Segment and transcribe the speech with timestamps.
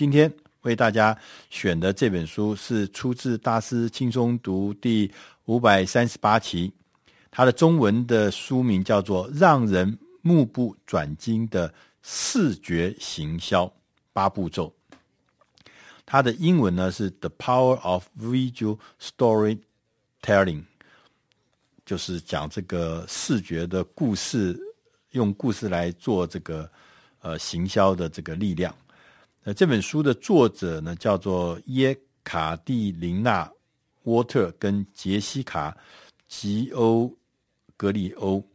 [0.00, 1.14] 今天为大家
[1.50, 5.12] 选的这本书是出自《大师轻松读》第
[5.44, 6.72] 五百三十八期，
[7.30, 11.70] 它的中文的书名叫做《让人目不转睛的
[12.02, 13.70] 视觉行销
[14.14, 14.72] 八步骤》，
[16.06, 20.62] 它的英文呢是 The Power of Visual Storytelling，
[21.84, 24.58] 就是讲这个视觉的故事，
[25.10, 26.70] 用故事来做这个
[27.20, 28.74] 呃行销的这个力量。
[29.42, 33.44] 那这本书的作者呢，叫做耶卡蒂琳娜·
[34.02, 35.70] 沃特跟杰西卡·
[36.28, 37.10] 吉欧
[37.74, 38.46] 格里欧，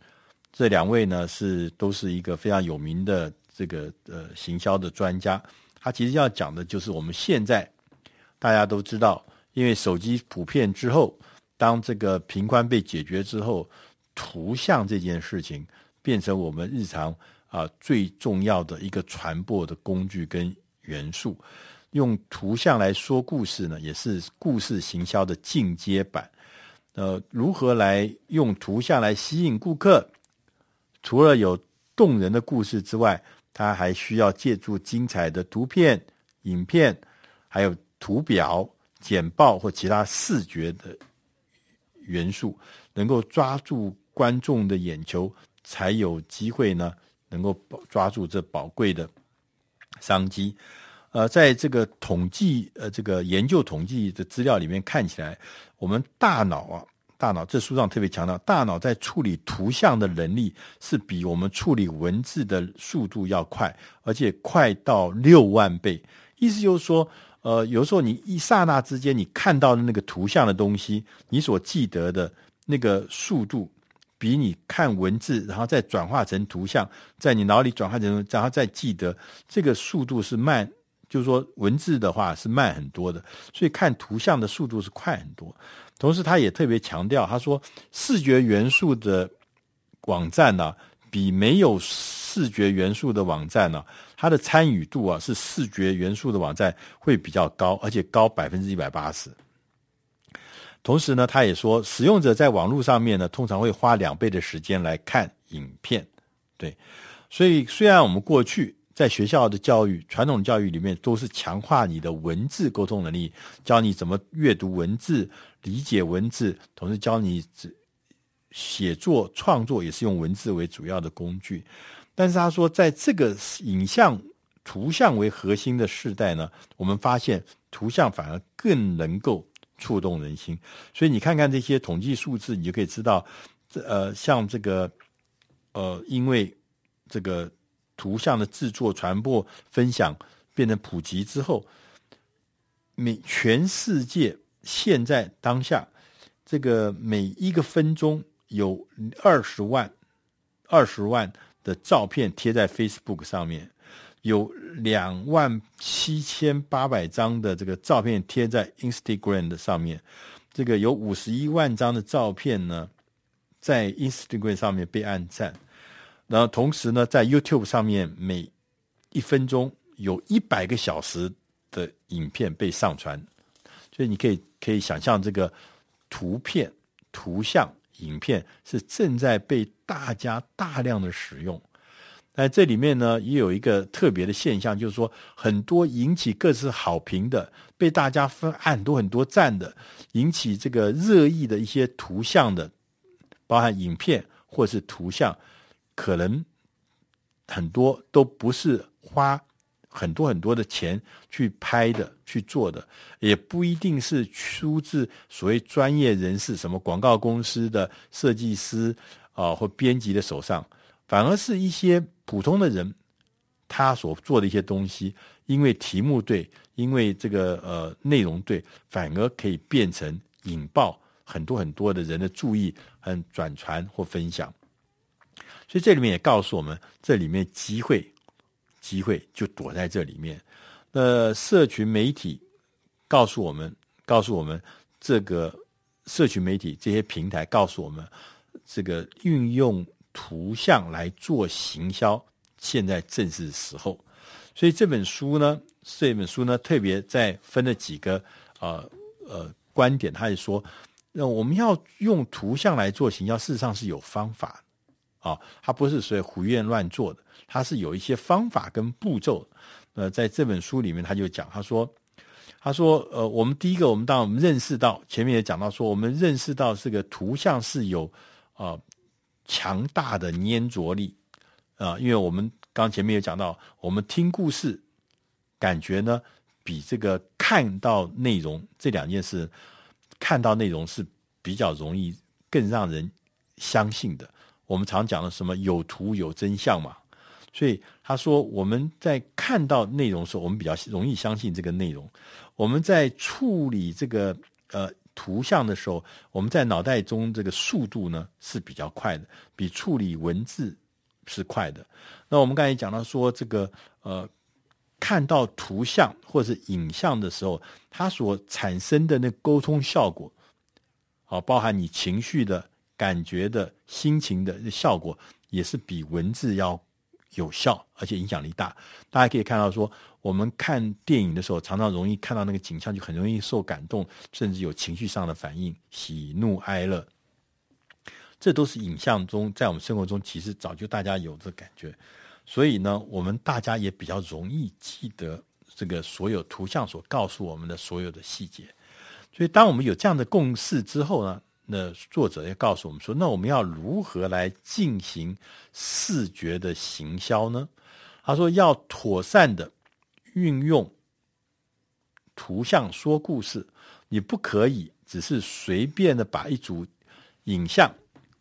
[0.52, 5.42] 这两位呢是都是一个非常有名的这个呃行销的专家。
[5.74, 7.68] 他其实要讲的就是我们现在
[8.38, 11.18] 大家都知道，因为手机普遍之后，
[11.58, 13.68] 当这个频宽被解决之后，
[14.14, 15.66] 图像这件事情
[16.04, 17.14] 变成我们日常
[17.48, 20.56] 啊最重要的一个传播的工具跟。
[20.86, 21.38] 元素，
[21.92, 26.30] 用图像来说故事呢，也是故事行销的进阶版。
[26.94, 30.08] 呃，如何来用图像来吸引顾客？
[31.04, 31.58] 除了有
[31.96, 33.22] 动人的故事之外，
[33.54, 36.04] 它还需要借助精彩的图片、
[36.44, 36.98] 影片，
[37.48, 38.68] 还有图表、
[39.00, 40.98] 简报或其他视觉的
[42.00, 42.58] 元素，
[42.94, 45.32] 能够抓住观众的眼球，
[45.64, 46.94] 才有机会呢，
[47.30, 47.58] 能够
[47.90, 49.10] 抓住这宝贵的。
[50.00, 50.56] 商机，
[51.12, 55.38] 呃，在这个统计，呃，这个研究统计的资料里面看起来，
[55.78, 56.84] 我们大脑啊，
[57.18, 66.02] 大脑这书上特别强调，大脑在处理图像的能力是比我们处理文字的速度要快，而且快到六万倍。
[66.38, 67.08] 意思就是说，
[67.42, 72.32] 呃，有时候你一刹那之间，你看到的那个图像的东西，你所记得的
[72.66, 73.72] 那个速度。
[74.18, 76.90] 比你看文字，然后再转化成图像，
[77.20, 79.16] 在你脑里转化成，然后再记得，
[79.48, 80.70] 这个速度是慢，
[81.10, 83.24] 就是说文字的话是慢很多的，
[83.54, 85.56] 所以看图像的速度是快很多。
[86.00, 87.62] 同时，他也特别强调，他说
[87.92, 89.30] 视觉元素的
[90.02, 90.76] 网站呢、
[91.10, 93.84] 比没有视觉元素的网站呢、
[94.18, 99.30] 它的参与度啊是视觉元素的网站会比较高，而且高百分之一百八十。
[100.86, 106.06] 同时呢，他也说，使用者在网络上面呢，通常会花两倍的时间来看影片，
[106.58, 106.78] 对。
[107.28, 115.28] 所以，虽然我们过去在学校的教育、传统教育里面都是强化你的文字沟通能力，教你怎么阅读文字、
[115.64, 117.44] 理解文字，同时教你
[118.52, 121.66] 写作创作也是用文字为主要的工具。
[122.14, 124.22] 但是他说，在这个影像、
[124.64, 126.48] 图像为核心的时代呢，
[126.78, 129.44] 我们发现图像反而更能够。
[129.78, 130.58] 触动人心，
[130.94, 133.26] 所以你看看这些统计数字，你就可以知道，
[133.70, 134.90] 这呃，像这个，
[135.74, 136.56] 呃，因为
[137.10, 137.52] 这个
[137.98, 140.16] 图像的制作、传播、分享
[140.54, 141.66] 变成普及之后，
[142.96, 145.88] 每全世界现在当下，
[146.46, 148.88] 这个每一个分钟有
[149.22, 149.92] 二十万、
[150.68, 151.32] 二十万
[151.64, 153.70] 的照片贴在 Facebook 上面。
[154.26, 160.02] 有两万七千八百张的这个照片贴在 Instagram 的上面，
[160.52, 162.90] 这个有五十一万张的照片呢，
[163.62, 165.54] 在 Instagram 上面被按赞，
[166.26, 168.52] 然后同时呢，在 YouTube 上面每
[169.12, 171.32] 一分钟有一百个小时
[171.70, 173.24] 的影片被上传，
[173.96, 175.54] 所以你可以可以想象这个
[176.10, 176.72] 图片、
[177.12, 181.62] 图像、影片是正在被大家大量的使用。
[182.36, 189.74] 但这里面呢，也有一个特别的现象，就是说很多引起各自好评的，被大家分按很多很多赞的，
[190.12, 192.70] 引起这个热议的一些图像的，
[193.48, 195.36] 包含影片或是图像，
[195.96, 196.44] 可能
[197.48, 199.42] 很多都不是花
[199.88, 202.86] 很多很多的钱去拍的、去做的，
[203.22, 208.94] 也不一定是出自所谓专业人士、什么广告公司的设计师
[209.32, 210.66] 啊、或编辑的手上。
[211.08, 212.94] 反而是一些普通的人，
[213.68, 215.14] 他所做的一些东西，
[215.46, 224.52] 因为题目对，因为这个呃内容对，反而可以变成引爆很多很多的人的注意和转传或分享。
[225.68, 228.12] 所以这里面也告诉我们，这里面机会，
[228.82, 230.42] 机会就躲在这里面。
[230.92, 232.42] 那社群媒体
[233.08, 233.76] 告诉我们，
[234.06, 234.60] 告诉我们
[235.00, 235.54] 这个
[236.08, 238.04] 社群媒体这些平台告诉我们，
[238.66, 239.86] 这个运用。
[240.16, 242.24] 图像来做行销，
[242.58, 244.00] 现在正是时候。
[244.56, 248.24] 所以这本书呢，这本书呢，特别在分了几个
[248.62, 248.90] 呃
[249.28, 250.64] 呃观点，他也说，
[251.12, 254.64] 那我们要用图像来做行销，事实上是有方法
[255.20, 259.46] 啊，它不是随胡言乱做的，它是有一些方法跟步骤。
[259.96, 261.90] 呃，在这本书里面他就讲，他说，
[262.60, 268.12] 他说，呃，我们第一个，我们当我们认识到前面也讲到说，我们认识到这个图像是有
[268.54, 268.78] 啊、
[269.48, 271.16] 强大的粘着力
[271.78, 274.82] 啊、因为我们刚前面也讲到，我们听故事
[275.60, 276.22] 感觉呢
[276.64, 279.50] 比这个看到内容这两件事，
[280.20, 281.06] 看到内容是
[281.42, 282.16] 比较容易
[282.50, 283.12] 更让人
[283.58, 284.30] 相信的。
[284.66, 286.96] 我们常讲的什么有图有真相嘛。
[287.54, 292.06] 所以他说，我们在看到内容的时候，我们比较容易相信这个内容；
[292.56, 294.36] 我们在处理这个
[294.72, 299.26] 呃图像的时候，我们在脑袋中这个速度呢是比较快的，
[299.56, 300.78] 比处理文字
[301.26, 301.84] 是快的。
[302.30, 303.72] 那我们刚才讲到说，这个
[304.02, 304.30] 呃
[305.00, 307.60] 看到图像或者是影像的时候，
[307.90, 310.32] 它所产生的那沟通效果，
[311.24, 312.64] 好，包含你情绪的
[312.96, 315.18] 感觉的心情的效果，
[315.50, 316.80] 也是比文字要。
[317.36, 318.76] 有效，而且影响力大。
[319.10, 319.90] 大家可以看到说，
[320.22, 327.08] 我们看电影的时候，常常容易看到那个景象，就很容易受感动，甚至有情绪上的反应，喜怒哀乐。
[328.40, 331.96] 这都是影像中，在我们生活中，其实早就大家有这感觉。
[332.46, 335.44] 所以呢，我们大家也比较容易记得
[335.74, 338.64] 这个所有图像所告诉我们的所有的细节。
[339.36, 345.36] 所以，当我们有这样的共识之后呢，那作者要告诉我们说，那我们要如何来进行
[345.74, 347.68] 视觉的行销呢？
[348.24, 349.72] 他说要妥善的
[350.34, 350.90] 运用
[352.36, 353.66] 图像说故事，
[354.10, 356.86] 你不可以只是随便的把一组
[357.46, 357.92] 影像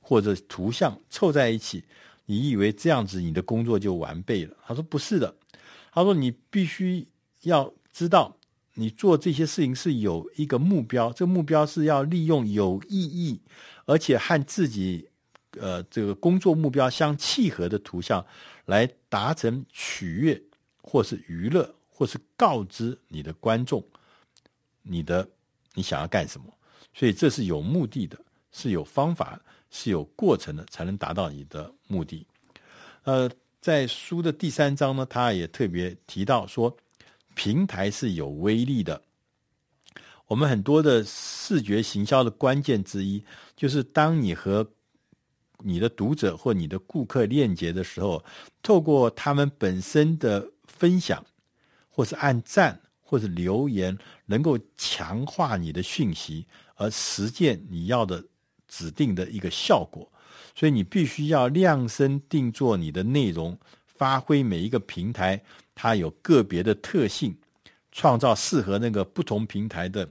[0.01, 1.83] 或者图像凑在一起，
[2.27, 4.57] 你以为这样子你的工作就完备了？
[4.67, 5.35] 他说不是的，
[5.93, 7.07] 他说你必须
[7.43, 8.37] 要知道。
[8.77, 13.41] 你做这些事情是有一个目标，这个目标是要利用有意义，
[13.85, 15.09] 而且和自己
[15.53, 18.27] 呃这个工作目标相契合的图像，
[18.65, 20.43] 来达成取悦，
[20.83, 23.81] 或是娱乐，或是告知你的观众，
[24.83, 25.29] 你的
[25.75, 26.47] 你想要干什么。
[26.93, 28.19] 所以这是有目的的，
[28.51, 32.27] 是有方法，是有过程的，才能达到你的目的。
[33.05, 33.31] 呃，
[33.61, 36.77] 在书的第三章呢，他也特别提到说。
[37.35, 39.01] 平台是有威力的。
[40.27, 43.23] 我们很多的视觉行销的关键之一，
[43.55, 44.67] 就是当你和
[45.59, 48.25] 你的读者或你的顾客链接的时候，
[48.63, 51.25] 透过他们本身的分享，
[51.91, 53.97] 或是按赞，或是留言，
[54.27, 56.47] 能够强化你的讯息，
[56.77, 58.25] 而实现你要的
[58.67, 60.11] 指定的一个效果。
[60.55, 63.59] 所以你必须要量身定做你的内容，
[63.95, 65.41] 发挥每一个平台。
[65.75, 67.37] 它有个别的特性，
[67.91, 70.09] 创造适合那个不同平台的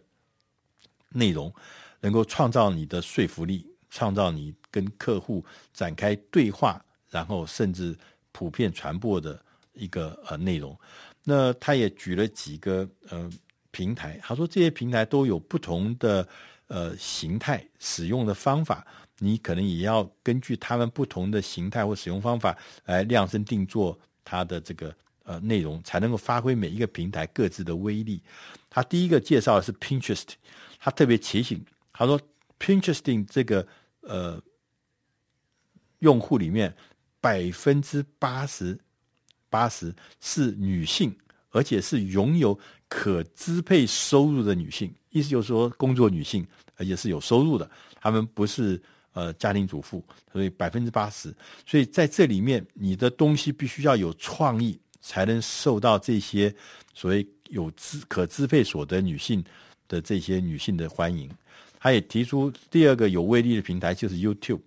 [1.10, 1.54] 内容，
[2.02, 7.98] 能够创造你的说服力，创造你跟客户展开对话，然后甚至
[8.34, 9.42] 普遍传播的
[9.72, 10.78] 一个呃内容。
[11.24, 13.32] 那他也举了几个呃
[13.72, 16.28] 平台，他说这些平台都有不同的
[16.68, 18.86] 呃形态，使用的方法，
[19.20, 24.94] 你可能也要根据他们不同的形态或使用方法来量身定做它的这个。
[25.26, 28.22] 呃，内容才能够发挥每一个平台各自的威力。
[28.70, 30.28] 他第一个介绍的是 Pinterest，
[30.78, 31.64] 他特别提醒，
[31.94, 32.20] 他说
[32.60, 33.66] Pinterest 这个
[34.02, 34.38] 呃
[36.00, 36.76] 用户里面
[37.22, 38.78] 百分之八十
[39.50, 41.16] 八十是女性，
[41.52, 42.60] 而且是拥有
[42.90, 46.46] 可支配收入的女性，意思就是说工作女性，
[46.76, 51.34] 而且是有收入的，他们不是呃家庭主妇，所以百分之八十。
[51.66, 54.78] 所以在这里面，你的东西必须要有创意。
[55.06, 56.56] 才能受到这些
[56.94, 59.44] 所谓有资可支配所得女性
[59.86, 61.30] 的这些女性的欢迎。
[61.78, 64.62] 他也提出第二个有威力的平台就是 YouTube。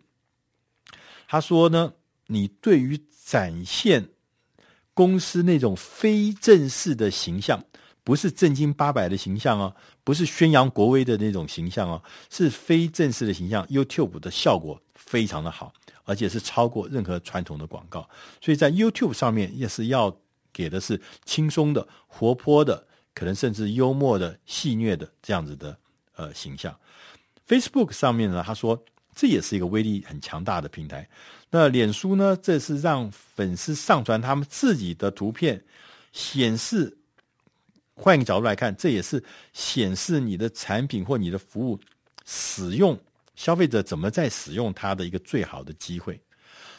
[1.27, 1.91] 他说呢，
[2.27, 4.07] 你对于展现
[4.93, 7.65] 公司那种非正式的形象，
[8.07, 13.67] 不是正经八百的形象哦，不是宣扬国威的那种形象哦，是非正式的形象。
[13.67, 15.73] YouTube 的效果非常的好，
[16.05, 18.09] 而且是超过任何传统的广告。
[18.41, 20.17] 所以在 YouTube 上面也是要。
[20.57, 22.83] 给的是轻松的、活泼的，
[23.13, 25.77] 可能甚至幽默的、戏谑的这样子的
[26.15, 26.75] 呃形象。
[27.47, 28.83] Facebook 上面呢，他说
[29.15, 31.07] 这也是一个威力很强大的平台。
[31.51, 35.63] 那脸书呢，这是让粉丝上传他们自己的图片，
[36.13, 36.97] 显示。
[37.97, 39.21] 换一个角度来看，这也是
[39.53, 41.81] 显示你的产品或你的服务
[42.25, 42.97] 使用
[43.35, 46.21] 消费者怎么在使用它的一个最好的机会。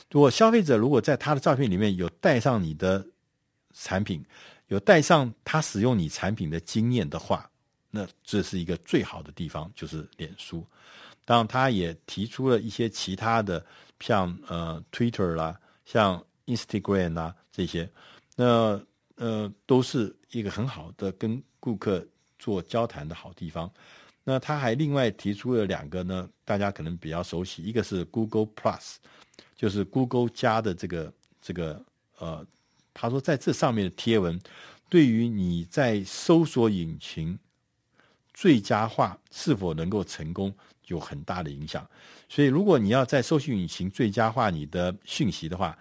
[0.10, 3.06] 如果消费者如果在他的照片里面有带上你的。
[3.80, 4.26] 产品
[4.70, 7.48] 有带上他使用你产品的经验的话，
[7.92, 10.66] 那这是一个最好的地方，就是脸书。
[11.24, 13.64] 当然，他也提出了一些其他的，
[14.00, 17.88] 像呃 Twitter 啦，像 Instagram 啦这些。
[18.36, 18.82] 那
[19.18, 22.04] 呃，都是一个很好的跟顾客
[22.40, 23.72] 做交谈的好地方。
[24.24, 28.96] 那他还另外提出了两个呢，大家可能比较熟悉，一个是 Google Plus，
[29.56, 31.86] 就是 Google 加的这个这个
[32.18, 32.46] 呃，
[32.94, 34.40] 他说在这上面的贴文，
[34.90, 37.40] 对于你在搜索引擎
[38.34, 40.54] 最佳化是否能够成功
[40.88, 41.90] 有很大的影响。
[42.28, 45.78] 所以，如果你要在搜索引擎最佳化你的讯息的话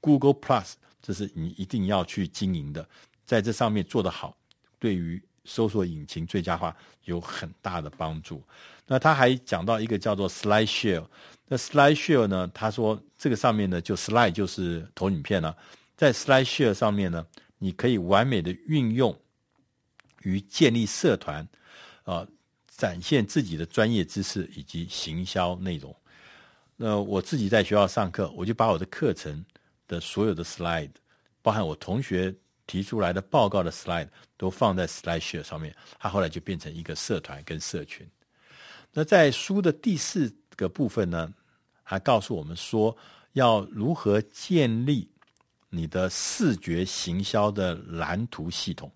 [0.00, 2.86] ，Google Plus 这是你一定要去经营的，
[3.24, 4.36] 在这上面做得好，
[4.78, 8.42] 对于搜索引擎最佳化有很大的帮助。
[8.86, 11.06] 那他还讲到一个叫做 SlideShare，
[11.46, 15.56] 那 SlideShare 呢，他说这个上面呢，就 Slide 就是投影片了，
[15.96, 17.26] 在 SlideShare 上面呢，
[17.58, 19.18] 你可以完美的运用
[20.22, 21.46] 于建立社团，
[22.04, 22.26] 啊、
[22.68, 25.94] 展现自己的专业知识以及行销内容。
[26.76, 29.44] 那我自己在学校上课，我就把我的课程
[29.88, 30.92] 的所有的 Slide，
[31.42, 32.32] 包含我同学。
[32.70, 38.06] 提出来的报告的 slide 都放在 SlideShare 上面，它后来就变成一个社团跟社群。
[38.92, 41.32] 那在书的第四个部分呢，
[41.82, 42.94] 还告诉我们说
[43.32, 45.10] 要如何建立
[45.70, 48.92] 你的视觉行销的蓝图系统。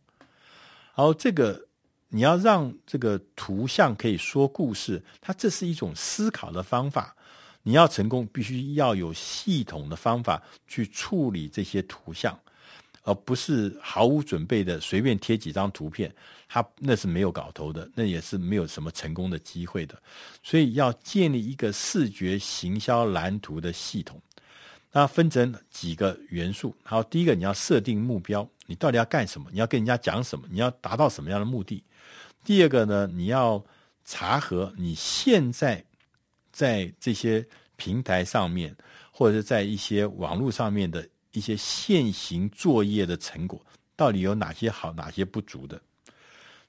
[0.95, 1.67] 然后这个
[2.09, 7.17] 你要让这个图像可以说故事，它这是一种思考的方法。
[7.63, 12.39] 你要成功，必须要有系统的方法去处理这些图像。
[13.05, 16.15] 而不是毫无准备的随便贴几张图片，
[16.49, 20.01] 它那是没有搞头的，那也是没有什么成功的机会的。
[20.41, 24.23] 所以要建立一个视觉行销蓝图的系统，
[24.93, 26.73] 它分成几个元素。
[26.85, 29.49] 好，第一个你要设定目标，你到底要干什么？
[29.51, 30.47] 你要跟人家讲什么？
[30.49, 31.83] 你要达到什么样的目的？
[32.45, 33.61] 第二个呢，你要
[34.05, 35.85] 查核你现在
[36.53, 37.45] 在这些
[37.77, 38.77] 平台上面，
[39.11, 41.09] 或者是在一些网络上面的。
[41.35, 43.59] 一些现行作业的成果
[43.97, 45.81] 到底有哪些好，哪些不足的？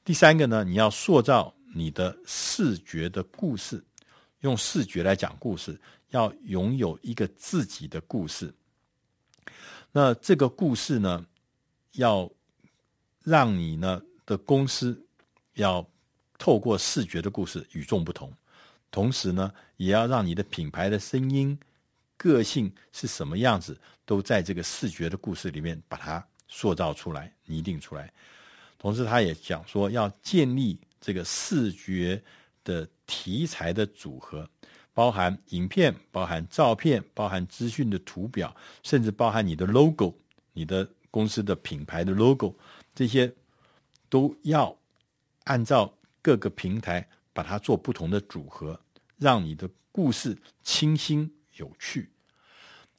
[0.05, 3.83] 第三个呢，你要塑造你的视觉的故事，
[4.39, 5.77] 用视觉来讲故事，
[6.11, 8.53] 要拥有一个自己的故事。
[9.91, 11.25] 那这个故事呢，
[11.95, 12.31] 要
[13.21, 15.05] 让你呢的公司
[15.55, 15.85] 要
[16.37, 18.31] 透过视觉的故事与众不同，
[18.93, 21.59] 同时呢，也要让你的品牌的声音。
[22.15, 28.13] 个性是什么样子，都在这个视觉的故事里面把它塑造出来、拟定出来。
[28.77, 32.21] 同时，他也讲说要建立这个视觉
[32.63, 34.47] 的题材的组合，
[34.93, 40.15] 包含影片、包含照片、包含资讯的图表，甚至包含你的 logo、
[40.53, 42.55] 你的公司的品牌的 logo，
[42.93, 43.33] 这些
[44.07, 44.77] 都要
[45.45, 48.79] 按照各个平台把它做不同的组合，
[49.17, 52.09] 让你的故事清新有趣。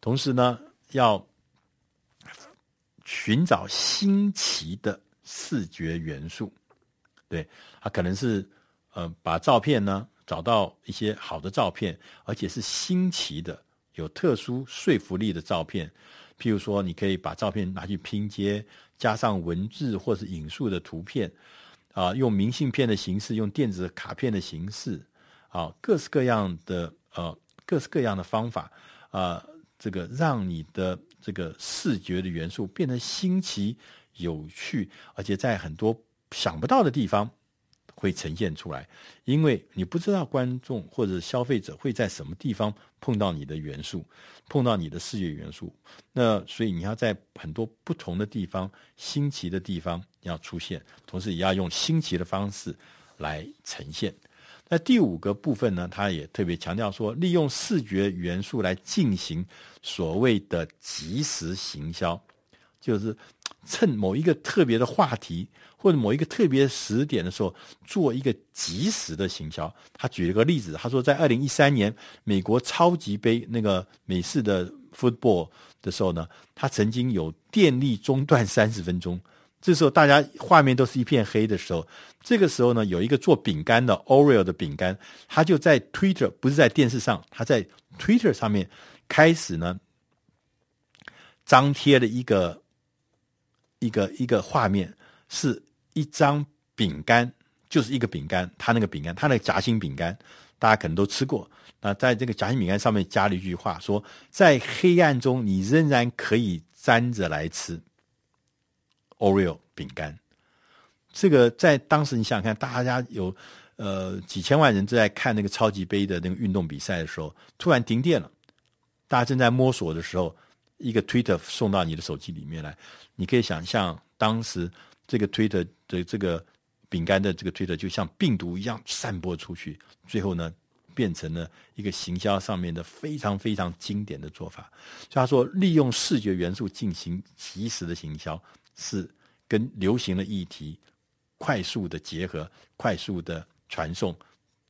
[0.01, 0.61] 同时呢，
[0.91, 1.25] 要
[3.05, 6.53] 寻找新奇的视觉元素，
[7.29, 7.49] 对，
[7.81, 8.47] 它可能是
[8.93, 13.63] 呃，把照片呢找到一些好的照片，而且是新奇的、
[13.95, 15.91] 有特殊说服力的照片。
[16.39, 18.65] 譬如说，你可以把照片拿去拼接，
[18.99, 21.33] 加上文字或是引述的图片，
[21.95, 25.01] 啊，用明信片的形式，用电子卡片的形式，
[25.49, 27.35] 啊，各式各样的呃，
[27.65, 28.71] 各式各样的方法，
[29.09, 29.43] 啊。
[29.77, 33.77] 这个让你的这个视觉的元素变得新奇、
[34.15, 35.95] 有趣，而且在很多
[36.31, 37.29] 想不到的地方
[37.95, 38.89] 会呈现出来，
[39.25, 44.05] 因为你不知道观众或者消费者会在什么地方碰到你的元素，
[44.49, 45.75] 碰到你的视觉元素。
[46.13, 52.75] 那所以你要在很多不同的地方、新奇的地方要出现，同时也要用新奇的方式
[53.17, 54.15] 来呈现。
[54.69, 59.45] 那第五个部分呢，他也特别强调说，利用视觉元素来进行
[59.83, 62.21] 所谓的即时行销，
[62.81, 63.15] 就是
[63.67, 67.55] 趁某一个特别的话题或者某一个特别时点的时候，
[67.87, 69.73] 做一个及时的行销。
[69.93, 71.95] 他举了个例子，他说在二零一三年
[72.25, 75.49] 美国超级杯那个美式的 football
[75.83, 79.21] 的时候呢，他曾经有电力中断三十分钟。
[79.61, 81.87] 这时候大家画面都是一片黑的时候，
[82.23, 87.67] 这个时候呢，有一个做饼干的 Oreo 的饼干，他就在 Twitter，不是在电视上，他在
[87.99, 88.69] Twitter 上面
[89.09, 89.81] 开始呢
[91.47, 92.61] 张贴了一个
[93.79, 94.93] 一个一个画面，
[95.29, 95.63] 是
[95.93, 97.31] 一张饼干，
[97.69, 100.17] 就是一个饼干，他那个饼干，他那个夹心饼干，
[100.59, 101.51] 大家可能都吃过。
[101.81, 107.81] 那在这个夹心饼干上面加了一句话，说在黑暗中你仍然可以沾着来吃。
[109.19, 110.19] Oreo 饼干，
[111.13, 113.35] 这个在当时你想想看，大家有
[113.77, 118.31] 呃几千万人正在看那个超级杯的那个运动比赛的时候，突然停电了，
[119.07, 120.35] 大家正在摸索的时候，
[120.85, 122.77] 一个 Twitter 送到你的手机里面来，
[123.17, 124.71] 你可以想象当时
[125.07, 126.45] 这个 Twitter 的这个
[126.91, 130.53] 饼干的这个 Twitter 就像病毒一样散播出去，最后呢，
[130.95, 134.71] 变成了一个行销上面的非常非常经典的做法。
[135.09, 138.41] 所以他说，利用视觉元素进行即时的行销，
[138.77, 139.09] 是
[139.49, 140.79] 跟流行的议题
[141.39, 144.15] 快速的结合、快速的传送，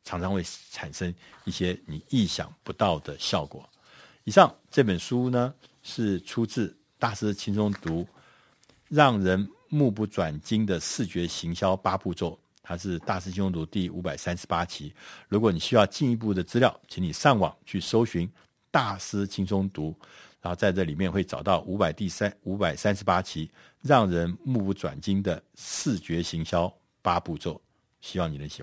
[0.05, 1.13] 常常会产生
[1.45, 3.69] 一些你意想不到的效果。
[4.25, 5.53] 以上这本书呢，
[5.83, 8.03] 是出自《大师轻松读》，
[8.89, 12.39] 让人目不转睛的视觉行销八步骤。
[12.63, 14.91] 它是《大师轻松读》第五百三十八期。
[15.29, 18.27] 如果你需要进一步的资料，请你上网去搜寻
[18.71, 19.91] 《大师轻松读》，
[20.41, 23.51] 然后在这里面会找到五百第三五百三十八期，
[23.83, 27.61] 让人目不转睛的视觉行销八步骤。
[28.01, 28.63] 希望你能喜